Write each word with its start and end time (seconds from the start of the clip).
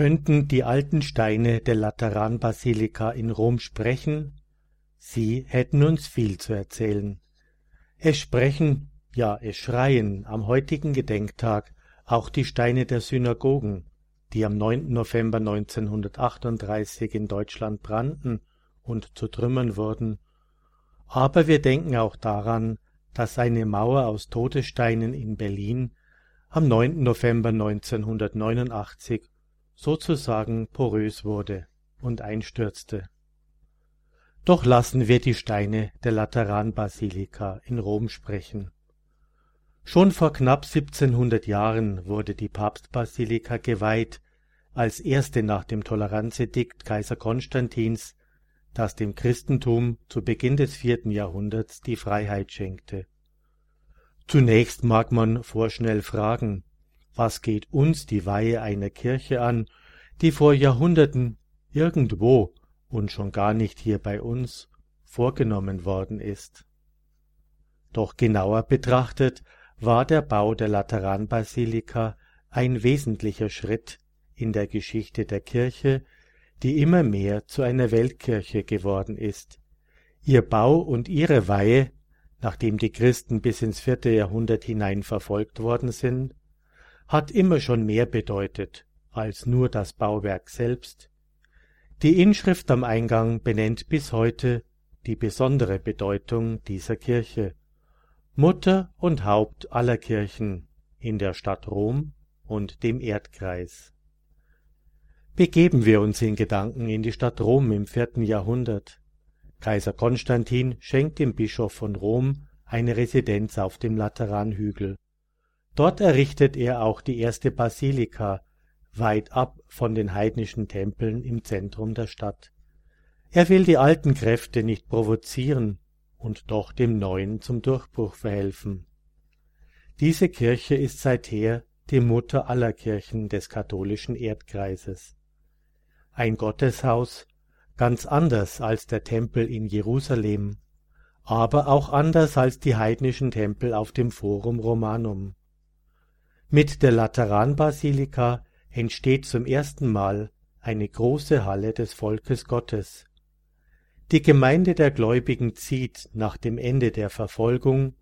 Könnten 0.00 0.48
die 0.48 0.64
alten 0.64 1.02
Steine 1.02 1.60
der 1.60 1.74
Lateranbasilika 1.74 3.10
in 3.10 3.28
Rom 3.28 3.58
sprechen? 3.58 4.40
Sie 4.96 5.44
hätten 5.46 5.82
uns 5.82 6.06
viel 6.06 6.38
zu 6.38 6.54
erzählen. 6.54 7.20
Es 7.98 8.16
sprechen, 8.16 8.92
ja 9.14 9.38
es 9.42 9.58
schreien 9.58 10.24
am 10.24 10.46
heutigen 10.46 10.94
Gedenktag 10.94 11.74
auch 12.06 12.30
die 12.30 12.46
Steine 12.46 12.86
der 12.86 13.02
Synagogen, 13.02 13.90
die 14.32 14.46
am 14.46 14.56
9. 14.56 14.90
November 14.90 15.36
1938 15.36 17.14
in 17.14 17.26
Deutschland 17.26 17.82
brannten 17.82 18.40
und 18.80 19.18
zu 19.18 19.28
Trümmern 19.28 19.76
wurden, 19.76 20.18
aber 21.08 21.46
wir 21.46 21.60
denken 21.60 21.94
auch 21.96 22.16
daran, 22.16 22.78
dass 23.12 23.38
eine 23.38 23.66
Mauer 23.66 24.06
aus 24.06 24.30
Todessteinen 24.30 25.12
in 25.12 25.36
Berlin 25.36 25.92
am 26.48 26.68
9. 26.68 27.02
November 27.02 27.50
1989 27.50 29.28
sozusagen 29.80 30.68
porös 30.68 31.24
wurde 31.24 31.66
und 32.02 32.20
einstürzte. 32.20 33.08
Doch 34.44 34.66
lassen 34.66 35.08
wir 35.08 35.20
die 35.20 35.32
Steine 35.32 35.90
der 36.04 36.12
Lateranbasilika 36.12 37.62
in 37.64 37.78
Rom 37.78 38.10
sprechen. 38.10 38.72
Schon 39.82 40.10
vor 40.10 40.34
knapp 40.34 40.66
1700 40.66 41.46
Jahren 41.46 42.04
wurde 42.04 42.34
die 42.34 42.50
Papstbasilika 42.50 43.56
geweiht, 43.56 44.20
als 44.74 45.00
erste 45.00 45.42
nach 45.42 45.64
dem 45.64 45.82
Toleranzedikt 45.82 46.84
Kaiser 46.84 47.16
Konstantins, 47.16 48.14
das 48.74 48.96
dem 48.96 49.14
Christentum 49.14 49.96
zu 50.10 50.22
Beginn 50.22 50.58
des 50.58 50.76
vierten 50.76 51.10
Jahrhunderts 51.10 51.80
die 51.80 51.96
Freiheit 51.96 52.52
schenkte. 52.52 53.06
Zunächst 54.28 54.84
mag 54.84 55.10
man 55.10 55.42
vorschnell 55.42 56.02
fragen, 56.02 56.64
was 57.14 57.42
geht 57.42 57.72
uns 57.72 58.06
die 58.06 58.26
Weihe 58.26 58.62
einer 58.62 58.90
Kirche 58.90 59.42
an, 59.42 59.66
die 60.20 60.32
vor 60.32 60.52
Jahrhunderten 60.52 61.38
irgendwo 61.72 62.54
und 62.88 63.10
schon 63.10 63.32
gar 63.32 63.54
nicht 63.54 63.78
hier 63.78 63.98
bei 63.98 64.20
uns 64.20 64.68
vorgenommen 65.04 65.84
worden 65.84 66.20
ist. 66.20 66.64
Doch 67.92 68.16
genauer 68.16 68.62
betrachtet 68.64 69.42
war 69.78 70.04
der 70.04 70.22
Bau 70.22 70.54
der 70.54 70.68
Lateranbasilika 70.68 72.16
ein 72.50 72.82
wesentlicher 72.82 73.48
Schritt 73.48 73.98
in 74.34 74.52
der 74.52 74.66
Geschichte 74.66 75.24
der 75.24 75.40
Kirche, 75.40 76.04
die 76.62 76.80
immer 76.80 77.02
mehr 77.02 77.46
zu 77.46 77.62
einer 77.62 77.90
Weltkirche 77.90 78.64
geworden 78.64 79.16
ist. 79.16 79.60
Ihr 80.22 80.42
Bau 80.42 80.78
und 80.78 81.08
ihre 81.08 81.48
Weihe, 81.48 81.92
nachdem 82.40 82.76
die 82.78 82.92
Christen 82.92 83.40
bis 83.40 83.62
ins 83.62 83.80
vierte 83.80 84.10
Jahrhundert 84.10 84.64
hinein 84.64 85.02
verfolgt 85.02 85.60
worden 85.60 85.92
sind, 85.92 86.34
hat 87.10 87.32
immer 87.32 87.58
schon 87.58 87.84
mehr 87.84 88.06
bedeutet 88.06 88.86
als 89.10 89.44
nur 89.44 89.68
das 89.68 89.92
Bauwerk 89.92 90.48
selbst. 90.48 91.10
Die 92.02 92.22
Inschrift 92.22 92.70
am 92.70 92.84
Eingang 92.84 93.42
benennt 93.42 93.88
bis 93.88 94.12
heute 94.12 94.62
die 95.06 95.16
besondere 95.16 95.80
Bedeutung 95.80 96.62
dieser 96.62 96.94
Kirche, 96.94 97.56
Mutter 98.36 98.94
und 98.96 99.24
Haupt 99.24 99.72
aller 99.72 99.98
Kirchen 99.98 100.68
in 101.00 101.18
der 101.18 101.34
Stadt 101.34 101.66
Rom 101.66 102.12
und 102.44 102.84
dem 102.84 103.00
Erdkreis. 103.00 103.92
Begeben 105.34 105.84
wir 105.84 106.00
uns 106.02 106.22
in 106.22 106.36
Gedanken 106.36 106.88
in 106.88 107.02
die 107.02 107.10
Stadt 107.10 107.40
Rom 107.40 107.72
im 107.72 107.88
vierten 107.88 108.22
Jahrhundert. 108.22 109.00
Kaiser 109.58 109.94
Konstantin 109.94 110.76
schenkt 110.78 111.18
dem 111.18 111.34
Bischof 111.34 111.72
von 111.72 111.96
Rom 111.96 112.46
eine 112.64 112.96
Residenz 112.96 113.58
auf 113.58 113.78
dem 113.78 113.96
Lateranhügel. 113.96 114.94
Dort 115.74 116.00
errichtet 116.00 116.56
er 116.56 116.82
auch 116.82 117.00
die 117.00 117.18
erste 117.18 117.50
Basilika, 117.50 118.42
weit 118.92 119.32
ab 119.32 119.60
von 119.66 119.94
den 119.94 120.14
heidnischen 120.14 120.68
Tempeln 120.68 121.22
im 121.22 121.44
Zentrum 121.44 121.94
der 121.94 122.06
Stadt. 122.06 122.52
Er 123.30 123.48
will 123.48 123.64
die 123.64 123.76
alten 123.76 124.14
Kräfte 124.14 124.64
nicht 124.64 124.88
provozieren 124.88 125.78
und 126.16 126.50
doch 126.50 126.72
dem 126.72 126.98
Neuen 126.98 127.40
zum 127.40 127.62
Durchbruch 127.62 128.14
verhelfen. 128.14 128.86
Diese 130.00 130.28
Kirche 130.28 130.74
ist 130.74 131.00
seither 131.00 131.64
die 131.90 132.00
Mutter 132.00 132.48
aller 132.48 132.72
Kirchen 132.72 133.28
des 133.28 133.48
katholischen 133.48 134.16
Erdkreises. 134.16 135.16
Ein 136.12 136.36
Gotteshaus, 136.36 137.26
ganz 137.76 138.06
anders 138.06 138.60
als 138.60 138.86
der 138.86 139.04
Tempel 139.04 139.46
in 139.48 139.66
Jerusalem, 139.66 140.58
aber 141.22 141.68
auch 141.68 141.90
anders 141.90 142.36
als 142.36 142.58
die 142.58 142.76
heidnischen 142.76 143.30
Tempel 143.30 143.74
auf 143.74 143.92
dem 143.92 144.10
Forum 144.10 144.58
Romanum. 144.58 145.34
Mit 146.52 146.82
der 146.82 146.90
Lateranbasilika 146.90 148.44
entsteht 148.70 149.24
zum 149.24 149.46
ersten 149.46 149.86
Mal 149.86 150.32
eine 150.58 150.88
große 150.88 151.44
Halle 151.44 151.72
des 151.72 151.92
Volkes 151.92 152.44
Gottes. 152.44 153.04
Die 154.10 154.20
Gemeinde 154.20 154.74
der 154.74 154.90
Gläubigen 154.90 155.54
zieht 155.54 156.10
nach 156.12 156.36
dem 156.36 156.58
Ende 156.58 156.90
der 156.90 157.08
Verfolgung 157.08 157.94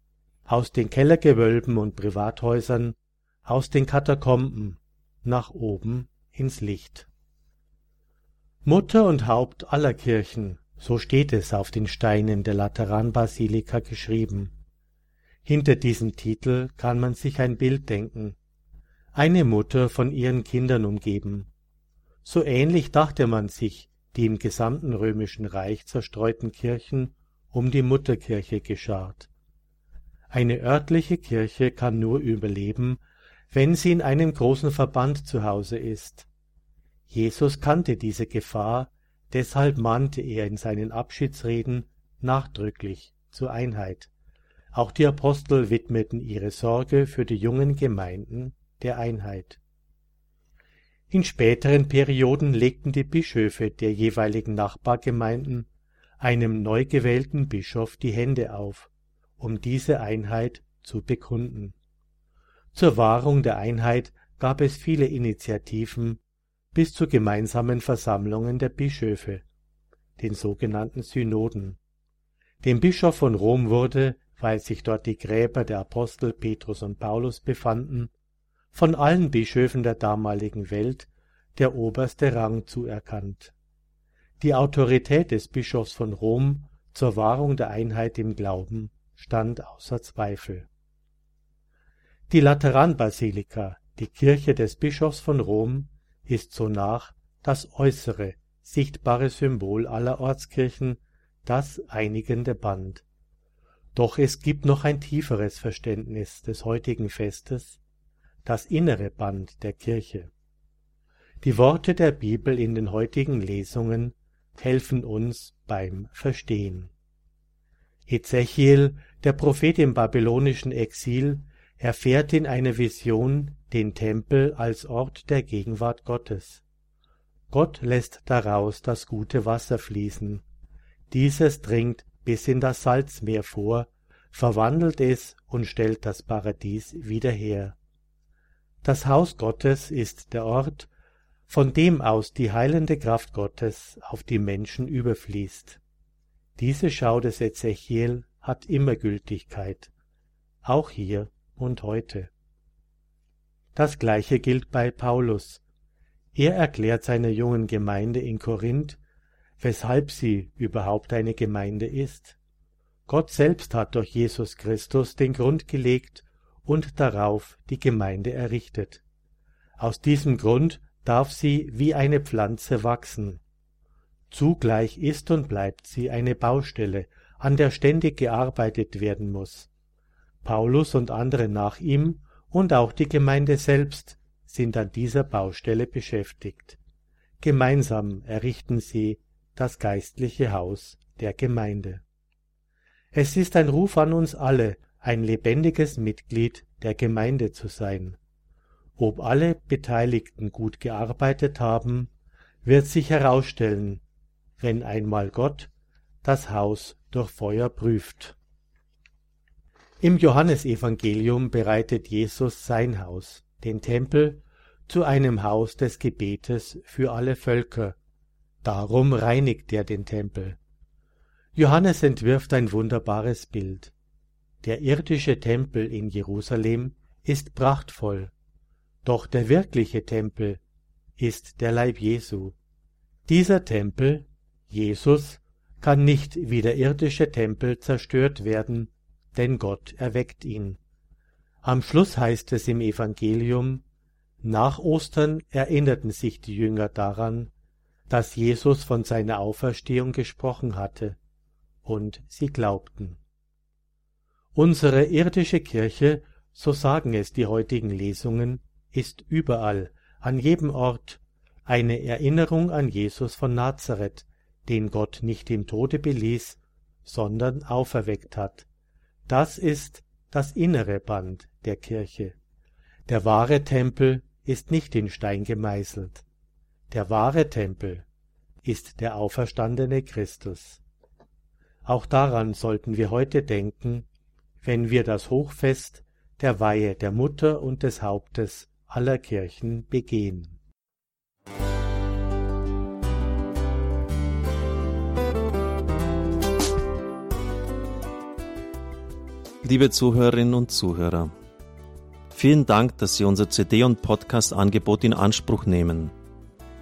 aus 0.44 0.72
den 0.72 0.88
Kellergewölben 0.88 1.76
und 1.76 1.94
Privathäusern, 1.94 2.94
aus 3.42 3.68
den 3.68 3.84
Katakomben 3.84 4.78
nach 5.24 5.50
oben 5.50 6.08
ins 6.32 6.62
Licht. 6.62 7.06
Mutter 8.64 9.06
und 9.06 9.26
Haupt 9.26 9.70
aller 9.74 9.92
Kirchen, 9.92 10.58
so 10.78 10.96
steht 10.96 11.34
es 11.34 11.52
auf 11.52 11.70
den 11.70 11.86
Steinen 11.86 12.44
der 12.44 12.54
Lateranbasilika 12.54 13.80
geschrieben. 13.80 14.57
Hinter 15.48 15.76
diesem 15.76 16.14
Titel 16.14 16.68
kann 16.76 17.00
man 17.00 17.14
sich 17.14 17.40
ein 17.40 17.56
Bild 17.56 17.88
denken, 17.88 18.36
eine 19.14 19.44
Mutter 19.44 19.88
von 19.88 20.12
ihren 20.12 20.44
Kindern 20.44 20.84
umgeben. 20.84 21.46
So 22.22 22.44
ähnlich 22.44 22.92
dachte 22.92 23.26
man 23.26 23.48
sich 23.48 23.88
die 24.14 24.26
im 24.26 24.38
gesamten 24.38 24.92
römischen 24.92 25.46
Reich 25.46 25.86
zerstreuten 25.86 26.52
Kirchen 26.52 27.14
um 27.48 27.70
die 27.70 27.80
Mutterkirche 27.80 28.60
geschart. 28.60 29.30
Eine 30.28 30.60
örtliche 30.60 31.16
Kirche 31.16 31.70
kann 31.70 31.98
nur 31.98 32.18
überleben, 32.18 32.98
wenn 33.50 33.74
sie 33.74 33.92
in 33.92 34.02
einem 34.02 34.34
großen 34.34 34.70
Verband 34.70 35.26
zu 35.26 35.44
Hause 35.44 35.78
ist. 35.78 36.28
Jesus 37.06 37.62
kannte 37.62 37.96
diese 37.96 38.26
Gefahr, 38.26 38.92
deshalb 39.32 39.78
mahnte 39.78 40.20
er 40.20 40.46
in 40.46 40.58
seinen 40.58 40.92
Abschiedsreden 40.92 41.86
nachdrücklich 42.20 43.14
zur 43.30 43.50
Einheit. 43.50 44.10
Auch 44.72 44.92
die 44.92 45.06
Apostel 45.06 45.70
widmeten 45.70 46.20
ihre 46.20 46.50
Sorge 46.50 47.06
für 47.06 47.24
die 47.24 47.36
jungen 47.36 47.74
Gemeinden 47.74 48.54
der 48.82 48.98
Einheit. 48.98 49.60
In 51.08 51.24
späteren 51.24 51.88
Perioden 51.88 52.52
legten 52.52 52.92
die 52.92 53.04
Bischöfe 53.04 53.70
der 53.70 53.92
jeweiligen 53.92 54.54
Nachbargemeinden 54.54 55.66
einem 56.18 56.62
neu 56.62 56.84
gewählten 56.84 57.48
Bischof 57.48 57.96
die 57.96 58.10
Hände 58.10 58.54
auf, 58.54 58.90
um 59.36 59.60
diese 59.60 60.00
Einheit 60.00 60.62
zu 60.82 61.02
bekunden. 61.02 61.74
Zur 62.72 62.96
Wahrung 62.96 63.42
der 63.42 63.56
Einheit 63.56 64.12
gab 64.38 64.60
es 64.60 64.76
viele 64.76 65.06
Initiativen 65.06 66.18
bis 66.74 66.92
zu 66.92 67.08
gemeinsamen 67.08 67.80
Versammlungen 67.80 68.58
der 68.58 68.68
Bischöfe, 68.68 69.42
den 70.20 70.34
sogenannten 70.34 71.02
Synoden. 71.02 71.78
Dem 72.64 72.80
Bischof 72.80 73.16
von 73.16 73.34
Rom 73.34 73.70
wurde, 73.70 74.16
weil 74.40 74.60
sich 74.60 74.82
dort 74.82 75.06
die 75.06 75.16
Gräber 75.16 75.64
der 75.64 75.80
Apostel 75.80 76.32
Petrus 76.32 76.82
und 76.82 76.98
Paulus 76.98 77.40
befanden, 77.40 78.10
von 78.70 78.94
allen 78.94 79.30
Bischöfen 79.30 79.82
der 79.82 79.94
damaligen 79.94 80.70
Welt 80.70 81.08
der 81.58 81.74
oberste 81.74 82.34
Rang 82.34 82.66
zuerkannt. 82.66 83.52
Die 84.42 84.54
Autorität 84.54 85.32
des 85.32 85.48
Bischofs 85.48 85.92
von 85.92 86.12
Rom 86.12 86.68
zur 86.92 87.16
Wahrung 87.16 87.56
der 87.56 87.70
Einheit 87.70 88.18
im 88.18 88.36
Glauben 88.36 88.90
stand 89.14 89.66
außer 89.66 90.00
Zweifel. 90.00 90.68
Die 92.30 92.40
Lateranbasilika, 92.40 93.76
die 93.98 94.06
Kirche 94.06 94.54
des 94.54 94.76
Bischofs 94.76 95.18
von 95.18 95.40
Rom, 95.40 95.88
ist 96.22 96.52
sonach 96.52 97.14
das 97.42 97.72
äußere, 97.72 98.34
sichtbare 98.62 99.30
Symbol 99.30 99.86
aller 99.86 100.20
Ortskirchen, 100.20 100.98
das 101.44 101.82
einigende 101.88 102.54
Band. 102.54 103.04
Doch 103.98 104.16
es 104.16 104.38
gibt 104.38 104.64
noch 104.64 104.84
ein 104.84 105.00
tieferes 105.00 105.58
Verständnis 105.58 106.42
des 106.42 106.64
heutigen 106.64 107.10
Festes, 107.10 107.80
das 108.44 108.64
innere 108.64 109.10
Band 109.10 109.64
der 109.64 109.72
Kirche. 109.72 110.30
Die 111.42 111.58
Worte 111.58 111.96
der 111.96 112.12
Bibel 112.12 112.60
in 112.60 112.76
den 112.76 112.92
heutigen 112.92 113.40
Lesungen 113.40 114.14
helfen 114.56 115.02
uns 115.04 115.56
beim 115.66 116.06
Verstehen. 116.12 116.90
Ezechiel, 118.06 118.94
der 119.24 119.32
Prophet 119.32 119.80
im 119.80 119.94
babylonischen 119.94 120.70
Exil, 120.70 121.40
erfährt 121.76 122.32
in 122.32 122.46
einer 122.46 122.78
Vision 122.78 123.56
den 123.72 123.94
Tempel 123.94 124.54
als 124.54 124.86
Ort 124.86 125.28
der 125.28 125.42
Gegenwart 125.42 126.04
Gottes. 126.04 126.62
Gott 127.50 127.80
lässt 127.82 128.22
daraus 128.26 128.80
das 128.80 129.06
gute 129.06 129.44
Wasser 129.44 129.76
fließen. 129.76 130.44
Dieses 131.12 131.62
dringt 131.62 132.04
bis 132.28 132.46
in 132.46 132.60
das 132.60 132.82
Salzmeer 132.82 133.42
vor, 133.42 133.88
verwandelt 134.30 135.00
es 135.00 135.34
und 135.46 135.64
stellt 135.64 136.04
das 136.04 136.22
Paradies 136.22 136.94
wieder 136.98 137.30
her. 137.30 137.78
Das 138.82 139.06
Haus 139.06 139.38
Gottes 139.38 139.90
ist 139.90 140.34
der 140.34 140.44
Ort, 140.44 140.90
von 141.46 141.72
dem 141.72 142.02
aus 142.02 142.34
die 142.34 142.52
heilende 142.52 142.98
Kraft 142.98 143.32
Gottes 143.32 143.98
auf 144.02 144.24
die 144.24 144.38
Menschen 144.38 144.88
überfließt. 144.88 145.80
Diese 146.60 146.90
Schau 146.90 147.18
des 147.20 147.40
Ezechiel 147.40 148.26
hat 148.42 148.66
immer 148.66 148.96
Gültigkeit, 148.96 149.90
auch 150.60 150.90
hier 150.90 151.30
und 151.54 151.82
heute. 151.82 152.28
Das 153.74 153.98
gleiche 153.98 154.38
gilt 154.38 154.70
bei 154.70 154.90
Paulus. 154.90 155.62
Er 156.34 156.54
erklärt 156.56 157.04
seiner 157.04 157.30
jungen 157.30 157.66
Gemeinde 157.66 158.20
in 158.20 158.38
Korinth, 158.38 158.98
weshalb 159.60 160.10
sie 160.10 160.52
überhaupt 160.56 161.12
eine 161.12 161.34
Gemeinde 161.34 161.86
ist. 161.86 162.38
Gott 163.06 163.30
selbst 163.30 163.74
hat 163.74 163.94
durch 163.94 164.10
Jesus 164.10 164.56
Christus 164.56 165.16
den 165.16 165.32
Grund 165.32 165.66
gelegt 165.66 166.24
und 166.62 167.00
darauf 167.00 167.58
die 167.70 167.80
Gemeinde 167.80 168.32
errichtet. 168.32 169.02
Aus 169.76 170.00
diesem 170.00 170.36
Grund 170.36 170.80
darf 171.04 171.32
sie 171.32 171.70
wie 171.72 171.94
eine 171.94 172.20
Pflanze 172.20 172.84
wachsen. 172.84 173.40
Zugleich 174.30 174.98
ist 174.98 175.30
und 175.30 175.48
bleibt 175.48 175.86
sie 175.86 176.10
eine 176.10 176.34
Baustelle, 176.34 177.06
an 177.38 177.56
der 177.56 177.70
ständig 177.70 178.18
gearbeitet 178.18 179.00
werden 179.00 179.30
muss. 179.30 179.70
Paulus 180.44 180.94
und 180.94 181.10
andere 181.10 181.48
nach 181.48 181.80
ihm 181.80 182.20
und 182.50 182.72
auch 182.72 182.92
die 182.92 183.08
Gemeinde 183.08 183.56
selbst 183.56 184.18
sind 184.44 184.76
an 184.76 184.92
dieser 184.92 185.24
Baustelle 185.24 185.86
beschäftigt. 185.86 186.78
Gemeinsam 187.40 188.22
errichten 188.24 188.80
sie 188.80 189.18
das 189.60 189.78
geistliche 189.78 190.52
Haus 190.52 190.98
der 191.20 191.32
Gemeinde. 191.32 192.00
Es 193.10 193.36
ist 193.36 193.56
ein 193.56 193.68
Ruf 193.68 193.98
an 193.98 194.12
uns 194.12 194.34
alle, 194.34 194.76
ein 194.98 195.24
lebendiges 195.24 195.96
Mitglied 195.96 196.66
der 196.82 196.94
Gemeinde 196.94 197.52
zu 197.52 197.68
sein. 197.68 198.16
Ob 198.96 199.20
alle 199.20 199.56
Beteiligten 199.68 200.50
gut 200.50 200.80
gearbeitet 200.80 201.60
haben, 201.60 202.08
wird 202.62 202.86
sich 202.86 203.10
herausstellen, 203.10 204.00
wenn 204.58 204.82
einmal 204.82 205.30
Gott 205.30 205.70
das 206.22 206.50
Haus 206.50 206.96
durch 207.10 207.30
Feuer 207.30 207.68
prüft. 207.68 208.36
Im 210.00 210.18
Johannesevangelium 210.18 211.50
bereitet 211.50 212.08
Jesus 212.08 212.66
sein 212.66 213.00
Haus, 213.04 213.44
den 213.64 213.80
Tempel, 213.80 214.42
zu 214.86 215.04
einem 215.04 215.42
Haus 215.42 215.76
des 215.76 215.98
Gebetes 215.98 216.78
für 216.84 217.12
alle 217.12 217.36
Völker. 217.36 217.94
Darum 218.68 219.14
reinigt 219.14 219.72
er 219.72 219.82
den 219.82 220.04
Tempel. 220.04 220.58
Johannes 221.54 222.02
entwirft 222.02 222.52
ein 222.52 222.70
wunderbares 222.70 223.46
Bild. 223.46 223.94
Der 224.66 224.82
irdische 224.82 225.40
Tempel 225.40 225.90
in 225.90 226.10
Jerusalem 226.10 226.94
ist 227.22 227.54
prachtvoll, 227.54 228.30
doch 229.06 229.26
der 229.26 229.48
wirkliche 229.48 230.04
Tempel 230.04 230.58
ist 231.16 231.62
der 231.62 231.72
Leib 231.72 231.98
Jesu. 231.98 232.52
Dieser 233.30 233.64
Tempel, 233.64 234.26
Jesus, 234.66 235.40
kann 235.80 236.04
nicht 236.04 236.36
wie 236.36 236.60
der 236.60 236.76
irdische 236.76 237.32
Tempel 237.32 237.78
zerstört 237.78 238.44
werden, 238.44 238.90
denn 239.38 239.58
Gott 239.58 239.94
erweckt 239.96 240.44
ihn. 240.44 240.76
Am 241.62 241.80
Schluss 241.80 242.18
heißt 242.18 242.52
es 242.52 242.68
im 242.68 242.82
Evangelium, 242.82 243.82
nach 244.42 244.78
Ostern 244.78 245.42
erinnerten 245.48 246.10
sich 246.10 246.42
die 246.42 246.54
Jünger 246.54 246.90
daran, 246.90 247.50
dass 248.08 248.36
Jesus 248.36 248.84
von 248.84 249.04
seiner 249.04 249.38
Auferstehung 249.38 250.12
gesprochen 250.12 250.76
hatte, 250.76 251.16
und 251.82 252.22
sie 252.28 252.48
glaubten. 252.48 253.16
Unsere 254.54 255.04
irdische 255.04 255.60
Kirche, 255.60 256.22
so 256.52 256.72
sagen 256.72 257.14
es 257.14 257.32
die 257.32 257.46
heutigen 257.46 257.90
Lesungen, 257.90 258.60
ist 258.90 259.24
überall, 259.28 259.92
an 260.20 260.38
jedem 260.38 260.70
Ort, 260.70 261.20
eine 261.64 262.02
Erinnerung 262.02 262.70
an 262.70 262.88
Jesus 262.88 263.34
von 263.34 263.54
Nazareth, 263.54 264.26
den 264.68 264.90
Gott 264.90 265.20
nicht 265.22 265.50
im 265.50 265.66
Tode 265.66 265.98
beließ, 265.98 266.58
sondern 267.04 267.62
auferweckt 267.62 268.36
hat. 268.36 268.66
Das 269.28 269.58
ist 269.58 270.02
das 270.30 270.52
innere 270.52 271.00
Band 271.00 271.48
der 271.64 271.76
Kirche. 271.76 272.34
Der 273.08 273.24
wahre 273.24 273.64
Tempel 273.64 274.22
ist 274.44 274.70
nicht 274.70 274.94
in 274.94 275.08
Stein 275.08 275.44
gemeißelt. 275.44 276.24
Der 276.94 277.10
wahre 277.10 277.50
Tempel 277.50 278.02
ist 278.62 279.00
der 279.00 279.16
auferstandene 279.16 280.02
Christus. 280.02 280.80
Auch 281.84 282.06
daran 282.06 282.54
sollten 282.54 282.96
wir 282.96 283.10
heute 283.10 283.42
denken, 283.42 284.06
wenn 284.62 284.88
wir 284.88 285.04
das 285.04 285.28
Hochfest 285.28 286.02
der 286.40 286.60
Weihe 286.60 286.94
der 286.94 287.12
Mutter 287.12 287.60
und 287.60 287.82
des 287.82 288.00
Hauptes 288.00 288.70
aller 288.86 289.18
Kirchen 289.18 289.86
begehen. 289.86 290.58
Liebe 299.62 299.90
Zuhörerinnen 299.90 300.54
und 300.54 300.70
Zuhörer, 300.70 301.30
vielen 302.30 302.64
Dank, 302.64 302.96
dass 302.96 303.18
Sie 303.18 303.24
unser 303.24 303.50
CD- 303.50 303.82
und 303.82 304.00
Podcast-Angebot 304.00 305.04
in 305.04 305.12
Anspruch 305.12 305.66
nehmen. 305.66 306.10